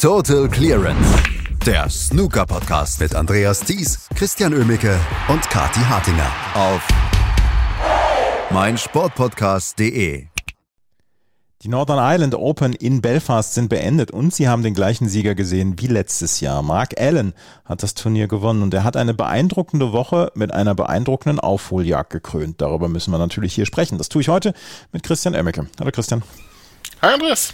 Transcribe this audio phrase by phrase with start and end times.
[0.00, 1.22] Total Clearance.
[1.66, 6.88] Der Snooker-Podcast mit Andreas Thies, Christian Ömicke und Kati Hartinger auf
[8.50, 10.24] meinsportpodcast.de.
[11.62, 15.78] Die Northern Ireland Open in Belfast sind beendet und sie haben den gleichen Sieger gesehen
[15.78, 16.62] wie letztes Jahr.
[16.62, 17.34] Mark Allen
[17.66, 22.62] hat das Turnier gewonnen und er hat eine beeindruckende Woche mit einer beeindruckenden Aufholjagd gekrönt.
[22.62, 23.98] Darüber müssen wir natürlich hier sprechen.
[23.98, 24.54] Das tue ich heute
[24.92, 25.66] mit Christian Emmecke.
[25.78, 26.22] Hallo Christian.
[27.02, 27.52] Hi Andreas.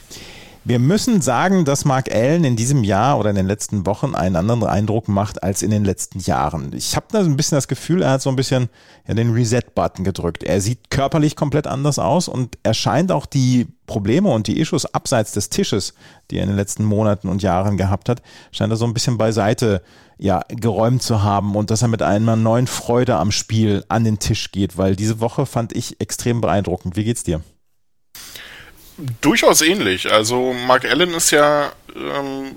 [0.68, 4.34] Wir müssen sagen, dass Mark Allen in diesem Jahr oder in den letzten Wochen einen
[4.34, 6.72] anderen Eindruck macht als in den letzten Jahren.
[6.72, 8.68] Ich habe da so ein bisschen das Gefühl, er hat so ein bisschen
[9.06, 10.42] ja, den Reset-Button gedrückt.
[10.42, 14.92] Er sieht körperlich komplett anders aus und er scheint auch die Probleme und die Issues
[14.92, 15.94] abseits des Tisches,
[16.32, 18.20] die er in den letzten Monaten und Jahren gehabt hat,
[18.50, 19.82] scheint er so ein bisschen beiseite
[20.18, 24.18] ja, geräumt zu haben und dass er mit einer neuen Freude am Spiel an den
[24.18, 26.96] Tisch geht, weil diese Woche fand ich extrem beeindruckend.
[26.96, 27.40] Wie geht's dir?
[29.20, 30.10] Durchaus ähnlich.
[30.10, 32.56] Also Mark Allen ist ja ähm,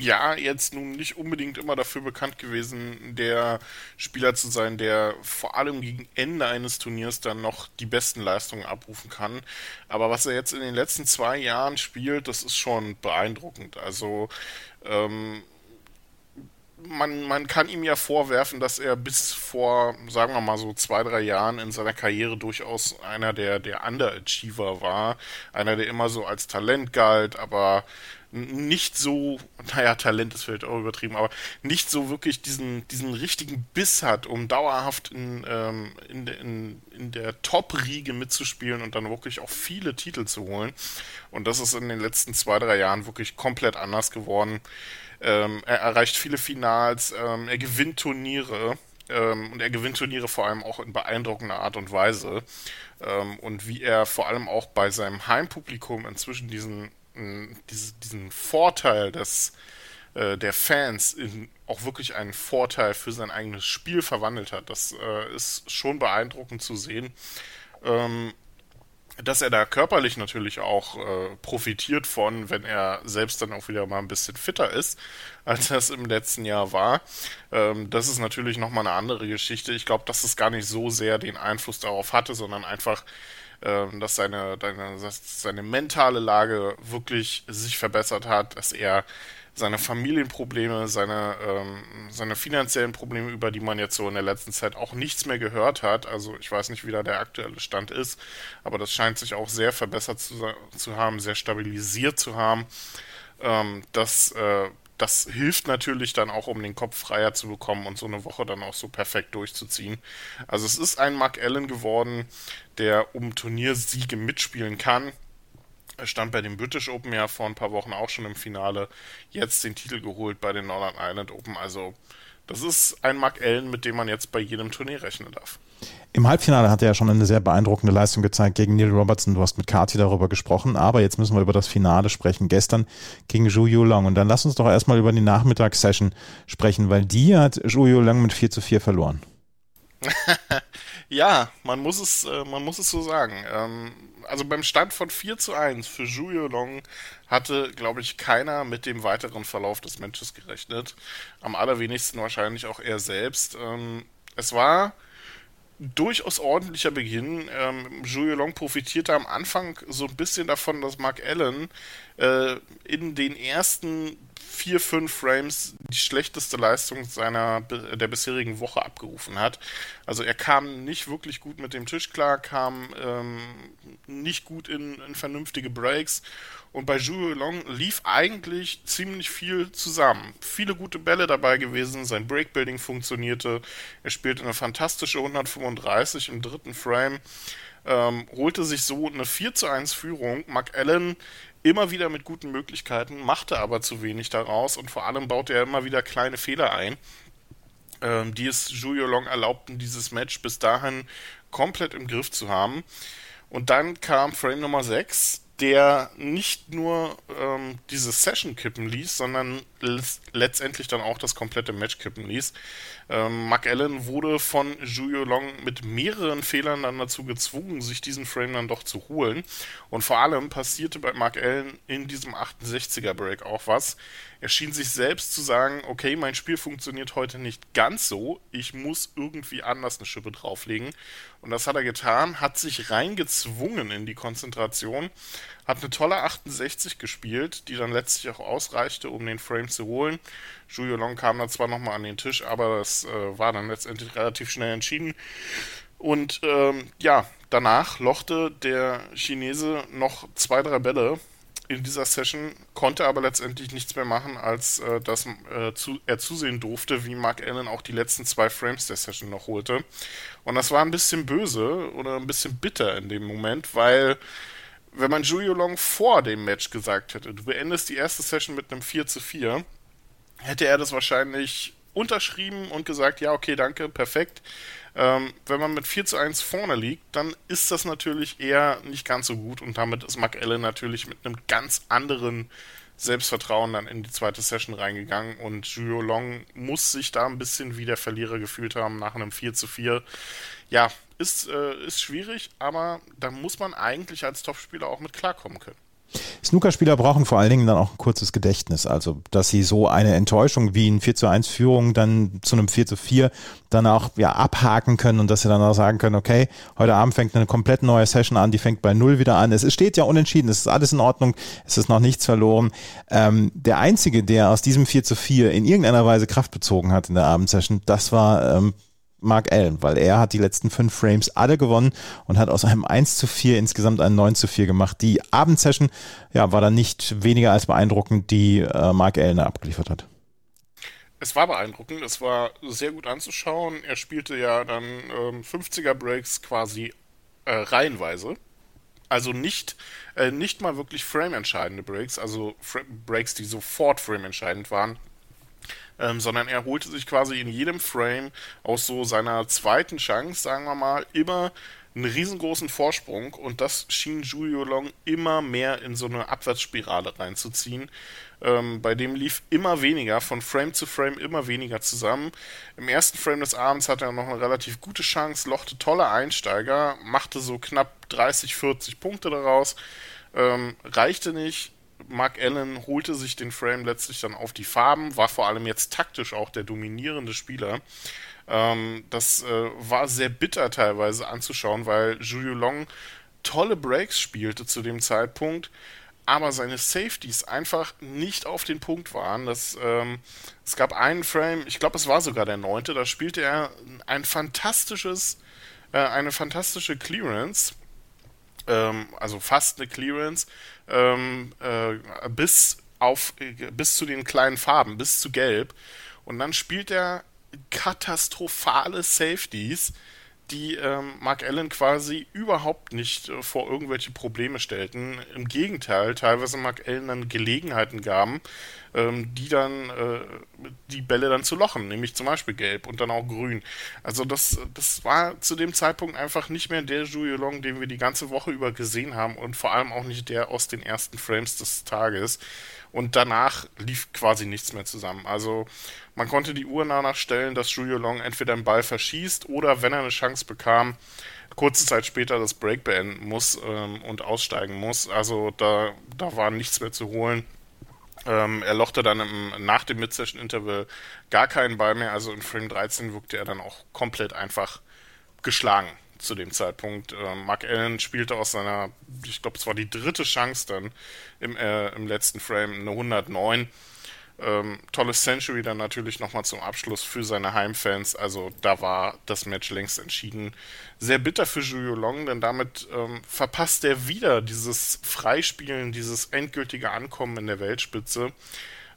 [0.00, 3.58] ja jetzt nun nicht unbedingt immer dafür bekannt gewesen, der
[3.96, 8.64] Spieler zu sein, der vor allem gegen Ende eines Turniers dann noch die besten Leistungen
[8.64, 9.40] abrufen kann.
[9.88, 13.76] Aber was er jetzt in den letzten zwei Jahren spielt, das ist schon beeindruckend.
[13.76, 14.28] Also
[14.84, 15.42] ähm,
[16.88, 21.02] man, man kann ihm ja vorwerfen, dass er bis vor, sagen wir mal so zwei,
[21.02, 25.16] drei Jahren in seiner Karriere durchaus einer der, der Underachiever war.
[25.52, 27.84] Einer, der immer so als Talent galt, aber
[28.32, 29.38] nicht so,
[29.74, 31.30] naja, Talent ist vielleicht auch übertrieben, aber
[31.62, 37.10] nicht so wirklich diesen, diesen richtigen Biss hat, um dauerhaft in, ähm, in, in, in
[37.10, 40.72] der Top-Riege mitzuspielen und dann wirklich auch viele Titel zu holen.
[41.30, 44.60] Und das ist in den letzten zwei, drei Jahren wirklich komplett anders geworden.
[45.20, 50.46] Ähm, er erreicht viele Finals, ähm, er gewinnt Turniere ähm, und er gewinnt Turniere vor
[50.46, 52.42] allem auch in beeindruckender Art und Weise.
[53.00, 56.90] Ähm, und wie er vor allem auch bei seinem Heimpublikum inzwischen diesen,
[58.02, 59.52] diesen Vorteil des,
[60.14, 64.92] äh, der Fans in auch wirklich einen Vorteil für sein eigenes Spiel verwandelt hat, das
[64.92, 67.12] äh, ist schon beeindruckend zu sehen.
[67.84, 68.34] Ähm,
[69.22, 73.86] dass er da körperlich natürlich auch äh, profitiert von, wenn er selbst dann auch wieder
[73.86, 74.98] mal ein bisschen fitter ist,
[75.44, 77.02] als das im letzten Jahr war.
[77.52, 79.72] Ähm, das ist natürlich nochmal eine andere Geschichte.
[79.72, 83.08] Ich glaube, dass es gar nicht so sehr den Einfluss darauf hatte, sondern einfach, ähm,
[83.60, 89.04] dass seine, seine, seine mentale Lage wirklich sich verbessert hat, dass er
[89.54, 94.52] seine Familienprobleme, seine, ähm, seine finanziellen Probleme, über die man jetzt so in der letzten
[94.52, 96.06] Zeit auch nichts mehr gehört hat.
[96.06, 98.18] Also ich weiß nicht, wie da der aktuelle Stand ist,
[98.64, 100.42] aber das scheint sich auch sehr verbessert zu,
[100.76, 102.64] zu haben, sehr stabilisiert zu haben.
[103.40, 107.98] Ähm, das, äh, das hilft natürlich dann auch, um den Kopf freier zu bekommen und
[107.98, 109.98] so eine Woche dann auch so perfekt durchzuziehen.
[110.46, 112.26] Also es ist ein Mark Allen geworden,
[112.78, 115.12] der um Turniersiege mitspielen kann
[116.00, 118.88] er stand bei dem British Open ja vor ein paar Wochen auch schon im Finale.
[119.30, 121.56] Jetzt den Titel geholt bei den Northern Ireland Open.
[121.56, 121.94] Also,
[122.50, 125.60] das ist ein Mark Allen, mit dem man jetzt bei jedem Turnier rechnen darf.
[126.12, 129.34] Im Halbfinale hat er ja schon eine sehr beeindruckende Leistung gezeigt gegen Neil Robertson.
[129.34, 132.48] Du hast mit Kati darüber gesprochen, aber jetzt müssen wir über das Finale sprechen.
[132.48, 132.86] Gestern
[133.28, 134.06] gegen Zhu Yulong.
[134.06, 136.12] Und dann lass uns doch erstmal über die Nachmittagssession
[136.48, 139.22] sprechen, weil die hat Zhu Yulong mit 4 zu 4 verloren.
[141.10, 143.44] ja, man muss es, äh, man muss es so sagen.
[143.52, 143.92] Ähm,
[144.28, 146.82] also beim Stand von 4 zu 1 für Zhu Yulong
[147.26, 150.94] hatte, glaube ich, keiner mit dem weiteren Verlauf des Matches gerechnet.
[151.40, 153.56] Am allerwenigsten wahrscheinlich auch er selbst.
[153.60, 154.04] Ähm,
[154.36, 154.94] es war
[155.80, 157.50] durchaus ordentlicher Beginn.
[157.52, 161.68] Ähm, Zhu Long profitierte am Anfang so ein bisschen davon, dass Mark Allen
[162.18, 169.38] äh, in den ersten vier, fünf Frames die schlechteste Leistung seiner der bisherigen Woche abgerufen
[169.38, 169.58] hat.
[170.06, 173.38] Also er kam nicht wirklich gut mit dem Tisch klar, kam ähm,
[174.06, 176.22] nicht gut in, in, vernünftige Breaks
[176.72, 180.34] und bei Zhu Long lief eigentlich ziemlich viel zusammen.
[180.40, 183.62] Viele gute Bälle dabei gewesen, sein Breakbuilding funktionierte,
[184.02, 187.20] er spielte eine fantastische 135 im dritten Frame.
[187.86, 190.44] Ähm, holte sich so eine 4 zu 1 Führung.
[190.46, 191.16] Mark Allen
[191.62, 195.62] immer wieder mit guten Möglichkeiten, machte aber zu wenig daraus und vor allem baute er
[195.62, 196.96] immer wieder kleine Fehler ein,
[198.00, 201.06] ähm, die es Julio Long erlaubten, dieses Match bis dahin
[201.50, 202.82] komplett im Griff zu haben.
[203.50, 209.60] Und dann kam Frame Nummer 6, der nicht nur ähm, diese Session kippen ließ, sondern
[210.32, 212.52] letztendlich dann auch das komplette Match kippen ließ.
[213.10, 218.24] Ähm, Mark Allen wurde von Julio Long mit mehreren Fehlern dann dazu gezwungen, sich diesen
[218.24, 219.44] Frame dann doch zu holen.
[219.90, 223.96] Und vor allem passierte bei Mark Allen in diesem 68er Break auch was.
[224.40, 228.72] Er schien sich selbst zu sagen, okay, mein Spiel funktioniert heute nicht ganz so, ich
[228.72, 230.90] muss irgendwie anders eine Schippe drauflegen.
[231.40, 235.10] Und das hat er getan, hat sich reingezwungen in die Konzentration
[235.70, 240.18] hat eine tolle 68 gespielt, die dann letztlich auch ausreichte, um den Frame zu holen.
[240.68, 244.14] Julio Long kam dann zwar nochmal an den Tisch, aber das äh, war dann letztendlich
[244.16, 245.14] relativ schnell entschieden.
[245.98, 251.20] Und ähm, ja, danach lochte der Chinese noch zwei, drei Bälle
[251.70, 256.18] in dieser Session, konnte aber letztendlich nichts mehr machen, als äh, dass äh, zu, er
[256.18, 259.84] zusehen durfte, wie Mark Allen auch die letzten zwei Frames der Session noch holte.
[260.42, 264.18] Und das war ein bisschen böse oder ein bisschen bitter in dem Moment, weil
[264.92, 268.72] wenn man Julio Long vor dem Match gesagt hätte, du beendest die erste Session mit
[268.72, 269.64] einem 4 zu 4,
[270.38, 274.42] hätte er das wahrscheinlich unterschrieben und gesagt, ja, okay, danke, perfekt.
[274.94, 279.06] Ähm, wenn man mit 4 zu 1 vorne liegt, dann ist das natürlich eher nicht
[279.06, 282.50] ganz so gut und damit ist Mark Allen natürlich mit einem ganz anderen
[282.96, 287.78] Selbstvertrauen dann in die zweite Session reingegangen und Julio Long muss sich da ein bisschen
[287.78, 290.02] wie der Verlierer gefühlt haben nach einem 4 zu 4.
[290.68, 295.60] Ja, ist, äh, ist schwierig, aber da muss man eigentlich als Topspieler auch mit klarkommen
[295.60, 295.78] können.
[296.44, 298.86] Snookerspieler brauchen vor allen Dingen dann auch ein kurzes Gedächtnis.
[298.86, 302.68] Also, dass sie so eine Enttäuschung wie ein 4 zu 1 Führung dann zu einem
[302.68, 303.30] 4 zu 4
[303.68, 306.48] dann auch ja, abhaken können und dass sie dann auch sagen können, okay,
[306.78, 309.52] heute Abend fängt eine komplett neue Session an, die fängt bei Null wieder an.
[309.52, 312.72] Es steht ja unentschieden, es ist alles in Ordnung, es ist noch nichts verloren.
[313.10, 317.08] Ähm, der Einzige, der aus diesem 4 zu 4 in irgendeiner Weise Kraft bezogen hat
[317.08, 318.74] in der Abendsession, das war ähm,
[319.20, 321.92] Mark Allen, weil er hat die letzten fünf Frames alle gewonnen
[322.26, 325.00] und hat aus einem 1 zu 4 insgesamt ein 9 zu 4 gemacht.
[325.00, 325.90] Die Abendsession
[326.32, 330.06] ja, war dann nicht weniger als beeindruckend, die äh, Mark Allen abgeliefert hat.
[331.22, 333.84] Es war beeindruckend, es war sehr gut anzuschauen.
[333.84, 336.94] Er spielte ja dann ähm, 50er Breaks quasi
[337.44, 338.36] äh, reihenweise.
[339.10, 339.76] Also nicht,
[340.14, 344.98] äh, nicht mal wirklich frame-entscheidende Breaks, also Fra Breaks, die sofort frame-entscheidend waren,
[345.98, 348.30] ähm, sondern er holte sich quasi in jedem Frame
[348.62, 351.52] aus so seiner zweiten Chance, sagen wir mal, immer
[351.94, 357.90] einen riesengroßen Vorsprung und das schien Julio Long immer mehr in so eine Abwärtsspirale reinzuziehen.
[358.42, 362.30] Ähm, bei dem lief immer weniger, von Frame zu Frame immer weniger zusammen.
[362.76, 366.96] Im ersten Frame des Abends hatte er noch eine relativ gute Chance, lochte tolle Einsteiger,
[367.04, 369.74] machte so knapp 30, 40 Punkte daraus,
[370.34, 371.72] ähm, reichte nicht,
[372.08, 375.92] Mark Allen holte sich den Frame letztlich dann auf die Farben, war vor allem jetzt
[375.92, 377.80] taktisch auch der dominierende Spieler.
[378.48, 382.86] Ähm, das äh, war sehr bitter teilweise anzuschauen, weil Julio Long
[383.42, 385.70] tolle Breaks spielte zu dem Zeitpunkt,
[386.26, 389.46] aber seine Safeties einfach nicht auf den Punkt waren.
[389.46, 390.18] Das, ähm,
[390.64, 393.70] es gab einen Frame, ich glaube, es war sogar der neunte, da spielte er
[394.06, 395.38] ein fantastisches,
[395.92, 397.74] äh, eine fantastische Clearance
[398.70, 400.46] ähm, also fast eine Clearance,
[400.90, 403.32] ähm, äh, bis auf
[403.72, 405.74] bis zu den kleinen Farben, bis zu Gelb.
[406.24, 407.24] Und dann spielt er
[407.70, 409.92] katastrophale Safeties,
[410.50, 415.18] die ähm, Mark Allen quasi überhaupt nicht äh, vor irgendwelche Probleme stellten.
[415.34, 418.40] Im Gegenteil, teilweise Mark Allen dann Gelegenheiten gaben,
[418.94, 420.20] ähm, die dann äh,
[420.88, 423.62] die Bälle dann zu lochen, nämlich zum Beispiel gelb und dann auch grün.
[424.02, 427.86] Also das, das war zu dem Zeitpunkt einfach nicht mehr der Julio Long, den wir
[427.86, 431.18] die ganze Woche über gesehen haben und vor allem auch nicht der aus den ersten
[431.18, 432.38] Frames des Tages.
[432.92, 435.24] Und danach lief quasi nichts mehr zusammen.
[435.26, 435.66] Also
[436.14, 439.92] man konnte die Uhr danach stellen, dass Julio Long entweder einen Ball verschießt oder wenn
[439.92, 440.96] er eine Chance bekam,
[441.54, 445.08] kurze Zeit später das Break beenden muss ähm, und aussteigen muss.
[445.08, 447.44] Also da, da war nichts mehr zu holen.
[448.26, 450.86] Ähm, er lochte dann im, nach dem Mid-Session-Interval
[451.30, 452.12] gar keinen Ball mehr.
[452.12, 454.80] Also in Frame 13 wirkte er dann auch komplett einfach
[455.42, 455.88] geschlagen
[456.22, 457.12] zu dem Zeitpunkt.
[457.12, 458.90] Ähm, Mark Allen spielte aus seiner,
[459.24, 460.90] ich glaube, es war die dritte Chance dann
[461.40, 463.68] im, äh, im letzten Frame, eine 109.
[464.42, 468.16] Ähm, tolles Century dann natürlich nochmal zum Abschluss für seine Heimfans.
[468.16, 470.54] Also da war das Match längst entschieden.
[470.98, 476.90] Sehr bitter für Julio Long, denn damit ähm, verpasst er wieder dieses Freispielen, dieses endgültige
[476.90, 478.32] Ankommen in der Weltspitze.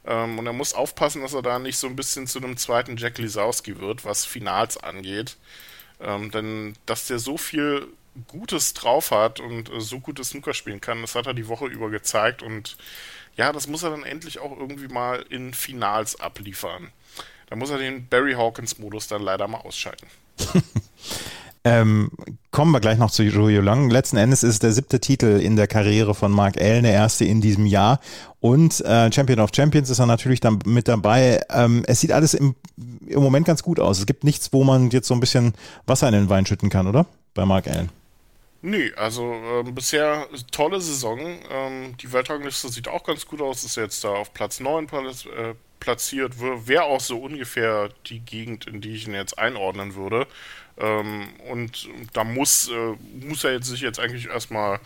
[0.06, 2.96] Ähm, und er muss aufpassen, dass er da nicht so ein bisschen zu einem zweiten
[2.96, 5.36] Jack Lisowski wird, was Finals angeht.
[6.00, 7.86] Ähm, denn dass der so viel
[8.28, 11.66] Gutes drauf hat und äh, so gutes Snooker spielen kann, das hat er die Woche
[11.66, 12.76] über gezeigt und
[13.36, 16.92] ja, das muss er dann endlich auch irgendwie mal in Finals abliefern.
[17.46, 20.06] Da muss er den Barry Hawkins-Modus dann leider mal ausschalten.
[21.66, 22.10] Ähm,
[22.50, 23.88] kommen wir gleich noch zu Julio Long.
[23.88, 27.40] Letzten Endes ist der siebte Titel in der Karriere von Mark Allen, der erste in
[27.40, 28.00] diesem Jahr.
[28.40, 31.40] Und äh, Champion of Champions ist er natürlich dann mit dabei.
[31.50, 32.54] Ähm, es sieht alles im,
[33.06, 33.98] im Moment ganz gut aus.
[33.98, 35.54] Es gibt nichts, wo man jetzt so ein bisschen
[35.86, 37.06] Wasser in den Wein schütten kann, oder?
[37.32, 37.88] Bei Mark Allen.
[38.60, 41.18] Nee, also äh, bisher tolle Saison.
[41.50, 43.64] Ähm, die Weltrangliste sieht auch ganz gut aus.
[43.64, 46.34] Ist jetzt da auf Platz 9 äh, platziert.
[46.40, 50.26] Wäre auch so ungefähr die Gegend, in die ich ihn jetzt einordnen würde.
[50.78, 54.80] Ähm, und da muss, äh, muss er jetzt sich jetzt eigentlich erstmal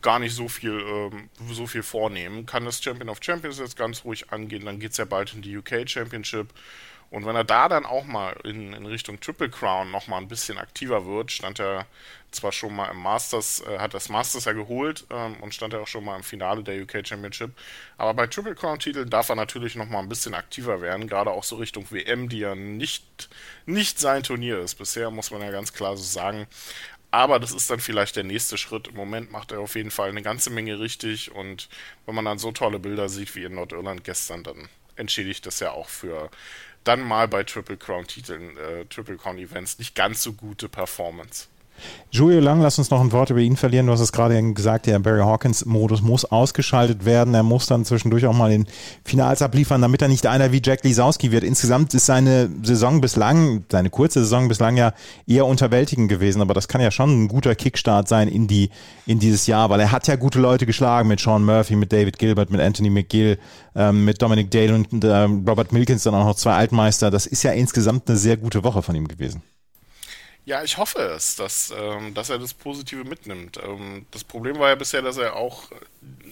[0.00, 2.46] gar nicht so viel, ähm, so viel vornehmen.
[2.46, 5.42] Kann das Champion of Champions jetzt ganz ruhig angehen, dann geht es ja bald in
[5.42, 6.48] die UK Championship.
[7.10, 10.58] Und wenn er da dann auch mal in, in Richtung Triple Crown nochmal ein bisschen
[10.58, 11.86] aktiver wird, stand er
[12.30, 15.80] zwar schon mal im Masters, äh, hat das Masters ja geholt ähm, und stand er
[15.80, 17.52] auch schon mal im Finale der UK Championship.
[17.96, 21.56] Aber bei Triple Crown-Titeln darf er natürlich nochmal ein bisschen aktiver werden, gerade auch so
[21.56, 23.30] Richtung WM, die ja nicht,
[23.64, 24.74] nicht sein Turnier ist.
[24.74, 26.46] Bisher muss man ja ganz klar so sagen.
[27.10, 28.88] Aber das ist dann vielleicht der nächste Schritt.
[28.88, 31.68] Im Moment macht er auf jeden Fall eine ganze Menge richtig und
[32.04, 35.70] wenn man dann so tolle Bilder sieht wie in Nordirland gestern, dann entschädigt das ja
[35.72, 36.30] auch für
[36.84, 41.48] dann mal bei Triple Crown Titeln, äh, Triple Crown Events nicht ganz so gute Performance.
[42.10, 43.86] Julio Lang, lass uns noch ein Wort über ihn verlieren.
[43.86, 47.34] Du hast es gerade gesagt, der Barry Hawkins-Modus muss ausgeschaltet werden.
[47.34, 48.66] Er muss dann zwischendurch auch mal den
[49.04, 51.44] Finals abliefern, damit er nicht einer wie Jack Lisowski wird.
[51.44, 54.94] Insgesamt ist seine Saison bislang, seine kurze Saison bislang ja
[55.26, 58.70] eher unterwältigend gewesen, aber das kann ja schon ein guter Kickstart sein in die,
[59.04, 62.18] in dieses Jahr, weil er hat ja gute Leute geschlagen mit Sean Murphy, mit David
[62.18, 63.38] Gilbert, mit Anthony McGill,
[63.74, 67.10] ähm, mit Dominic Dale und äh, Robert Milkins dann auch noch zwei Altmeister.
[67.10, 69.42] Das ist ja insgesamt eine sehr gute Woche von ihm gewesen.
[70.48, 73.58] Ja, ich hoffe es, dass, ähm, dass er das Positive mitnimmt.
[73.62, 75.64] Ähm, das Problem war ja bisher, dass er auch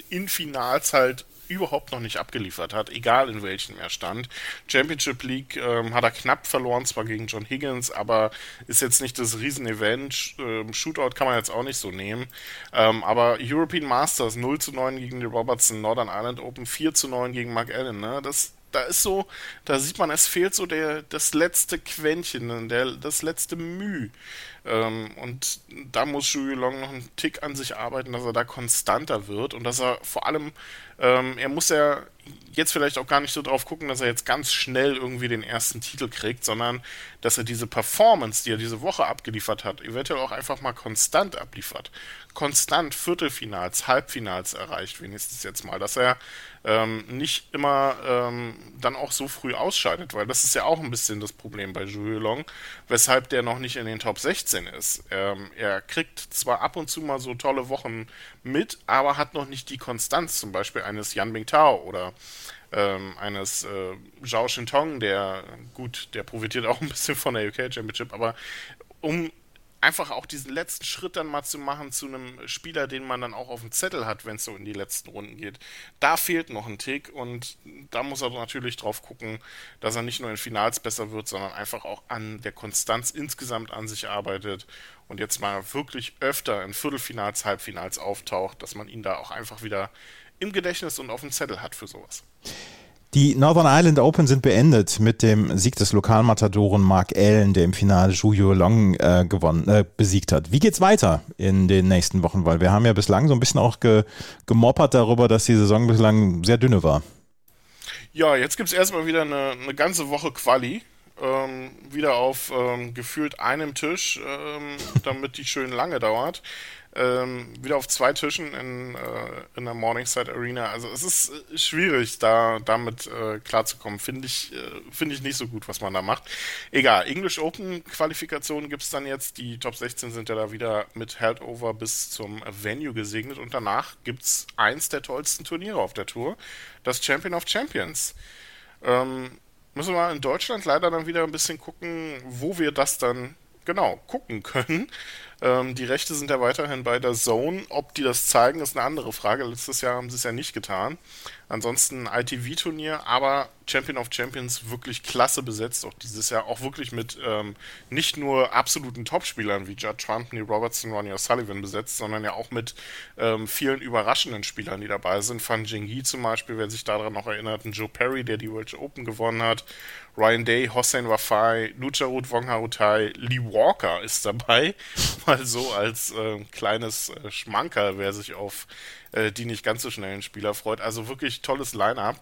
[0.08, 4.30] in Finals halt überhaupt noch nicht abgeliefert hat, egal in welchem er stand.
[4.68, 8.30] Championship League ähm, hat er knapp verloren, zwar gegen John Higgins, aber
[8.66, 10.36] ist jetzt nicht das Riesenevent.
[10.38, 12.26] Ähm, Shootout kann man jetzt auch nicht so nehmen.
[12.72, 17.08] Ähm, aber European Masters 0 zu 9 gegen die Robertson, Northern Ireland Open 4 zu
[17.08, 18.00] 9 gegen Mark Allen.
[18.00, 18.22] Ne?
[18.22, 19.26] Das, da ist so,
[19.64, 24.10] da sieht man, es fehlt so der, das letzte Quäntchen, der, das letzte Mühe.
[24.64, 25.60] Ähm, und
[25.92, 29.54] da muss Zhu Long noch einen Tick an sich arbeiten, dass er da konstanter wird
[29.54, 30.52] und dass er vor allem,
[30.98, 32.02] ähm, er muss ja
[32.52, 35.42] jetzt vielleicht auch gar nicht so drauf gucken, dass er jetzt ganz schnell irgendwie den
[35.42, 36.82] ersten Titel kriegt, sondern
[37.20, 41.36] dass er diese Performance, die er diese Woche abgeliefert hat, eventuell auch einfach mal konstant
[41.36, 41.90] abliefert.
[42.34, 46.18] Konstant Viertelfinals, Halbfinals erreicht, wenigstens jetzt mal, dass er
[46.64, 50.90] ähm, nicht immer ähm, dann auch so früh ausscheidet, weil das ist ja auch ein
[50.90, 52.44] bisschen das Problem bei Zhu Long,
[52.88, 55.04] weshalb der noch nicht in den Top 16 ist.
[55.10, 58.06] Ähm, er kriegt zwar ab und zu mal so tolle Wochen
[58.42, 62.12] mit, aber hat noch nicht die Konstanz, zum Beispiel eines Yan Bingtao oder
[62.72, 63.94] ähm, eines äh,
[64.24, 65.44] Zhao Shintong, der
[65.74, 68.34] gut, der profitiert auch ein bisschen von der UK Championship, aber
[69.00, 69.30] um
[69.80, 73.34] einfach auch diesen letzten Schritt dann mal zu machen zu einem Spieler, den man dann
[73.34, 75.58] auch auf dem Zettel hat, wenn es so in die letzten Runden geht.
[76.00, 77.56] Da fehlt noch ein Tick und
[77.90, 79.38] da muss er natürlich drauf gucken,
[79.80, 83.70] dass er nicht nur in Finals besser wird, sondern einfach auch an der Konstanz insgesamt
[83.70, 84.66] an sich arbeitet
[85.08, 89.62] und jetzt mal wirklich öfter in Viertelfinals, Halbfinals auftaucht, dass man ihn da auch einfach
[89.62, 89.90] wieder
[90.38, 92.22] im Gedächtnis und auf dem Zettel hat für sowas.
[93.14, 97.72] Die Northern Ireland Open sind beendet mit dem Sieg des Lokalmatadoren Mark Allen, der im
[97.72, 100.52] Finale Zhu Long äh, gewonnen, äh, besiegt hat.
[100.52, 102.44] Wie geht's weiter in den nächsten Wochen?
[102.44, 104.04] Weil wir haben ja bislang so ein bisschen auch ge,
[104.44, 107.02] gemoppert darüber, dass die Saison bislang sehr dünne war.
[108.12, 110.82] Ja, jetzt gibt's erstmal wieder eine, eine ganze Woche Quali.
[111.22, 116.42] Ähm, wieder auf ähm, gefühlt einem Tisch, ähm, damit die schön lange dauert
[116.96, 118.98] ähm, wieder auf zwei Tischen in, äh,
[119.56, 120.70] in der Morningside Arena.
[120.70, 123.98] Also es ist äh, schwierig, da damit äh, klarzukommen.
[123.98, 126.24] Finde ich, äh, finde ich nicht so gut, was man da macht.
[126.70, 129.36] Egal, English Open Qualifikationen gibt es dann jetzt.
[129.36, 133.96] Die Top 16 sind ja da wieder mit Heldover bis zum Venue gesegnet und danach
[134.04, 136.36] gibt es eins der tollsten Turniere auf der Tour,
[136.82, 138.14] das Champion of Champions.
[138.82, 139.38] Ähm,
[139.74, 143.34] müssen wir in Deutschland leider dann wieder ein bisschen gucken, wo wir das dann
[143.66, 144.88] genau gucken können.
[145.42, 147.62] Ähm, die Rechte sind ja weiterhin bei der Zone.
[147.68, 149.44] Ob die das zeigen, ist eine andere Frage.
[149.44, 150.96] Letztes Jahr haben sie es ja nicht getan.
[151.48, 155.84] Ansonsten ITV-Turnier, aber Champion of Champions wirklich klasse besetzt.
[155.84, 157.54] Auch dieses Jahr auch wirklich mit ähm,
[157.88, 162.50] nicht nur absoluten Topspielern wie Judd Trump, Neil Robertson, Ronnie O'Sullivan besetzt, sondern ja auch
[162.50, 162.74] mit
[163.16, 165.40] ähm, vielen überraschenden Spielern, die dabei sind.
[165.40, 168.74] Fan Jingyi zum Beispiel, wer sich daran noch erinnert, ein Joe Perry, der die World
[168.74, 169.64] Open gewonnen hat.
[170.16, 174.74] Ryan Day, Hossein Wafai, Lucharut Wongharutai, Lee Walker ist dabei.
[175.26, 178.66] Mal so als äh, kleines äh, Schmankerl, wer sich auf
[179.12, 180.80] äh, die nicht ganz so schnellen Spieler freut.
[180.80, 182.20] Also wirklich tolles Line-Up.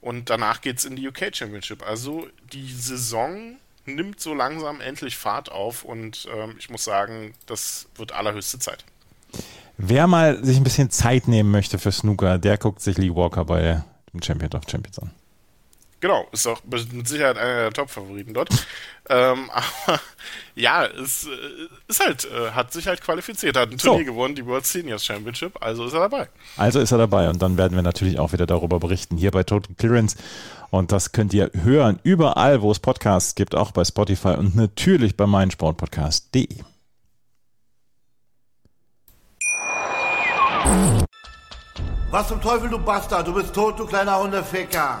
[0.00, 1.82] Und danach geht es in die UK Championship.
[1.86, 7.86] Also die Saison nimmt so langsam endlich Fahrt auf und ähm, ich muss sagen, das
[7.96, 8.84] wird allerhöchste Zeit.
[9.76, 13.44] Wer mal sich ein bisschen Zeit nehmen möchte für Snooker, der guckt sich Lee Walker
[13.44, 13.82] bei
[14.12, 15.10] dem Champion of Champions an.
[16.04, 18.50] Genau, ist auch mit Sicherheit einer der Top-Favoriten dort.
[19.08, 19.50] ähm,
[19.86, 19.98] aber
[20.54, 21.28] ja, es äh,
[21.88, 24.12] ist halt, äh, hat sich halt qualifiziert, hat ein Turnier so.
[24.12, 26.28] gewonnen, die World Seniors Championship, also ist er dabei.
[26.58, 29.44] Also ist er dabei und dann werden wir natürlich auch wieder darüber berichten, hier bei
[29.44, 30.18] Total Clearance.
[30.68, 35.16] Und das könnt ihr hören, überall, wo es Podcasts gibt, auch bei Spotify und natürlich
[35.16, 36.48] bei meinsportpodcast.de.
[42.10, 43.26] Was zum Teufel, du Bastard?
[43.26, 45.00] Du bist tot, du kleiner Hundeficker.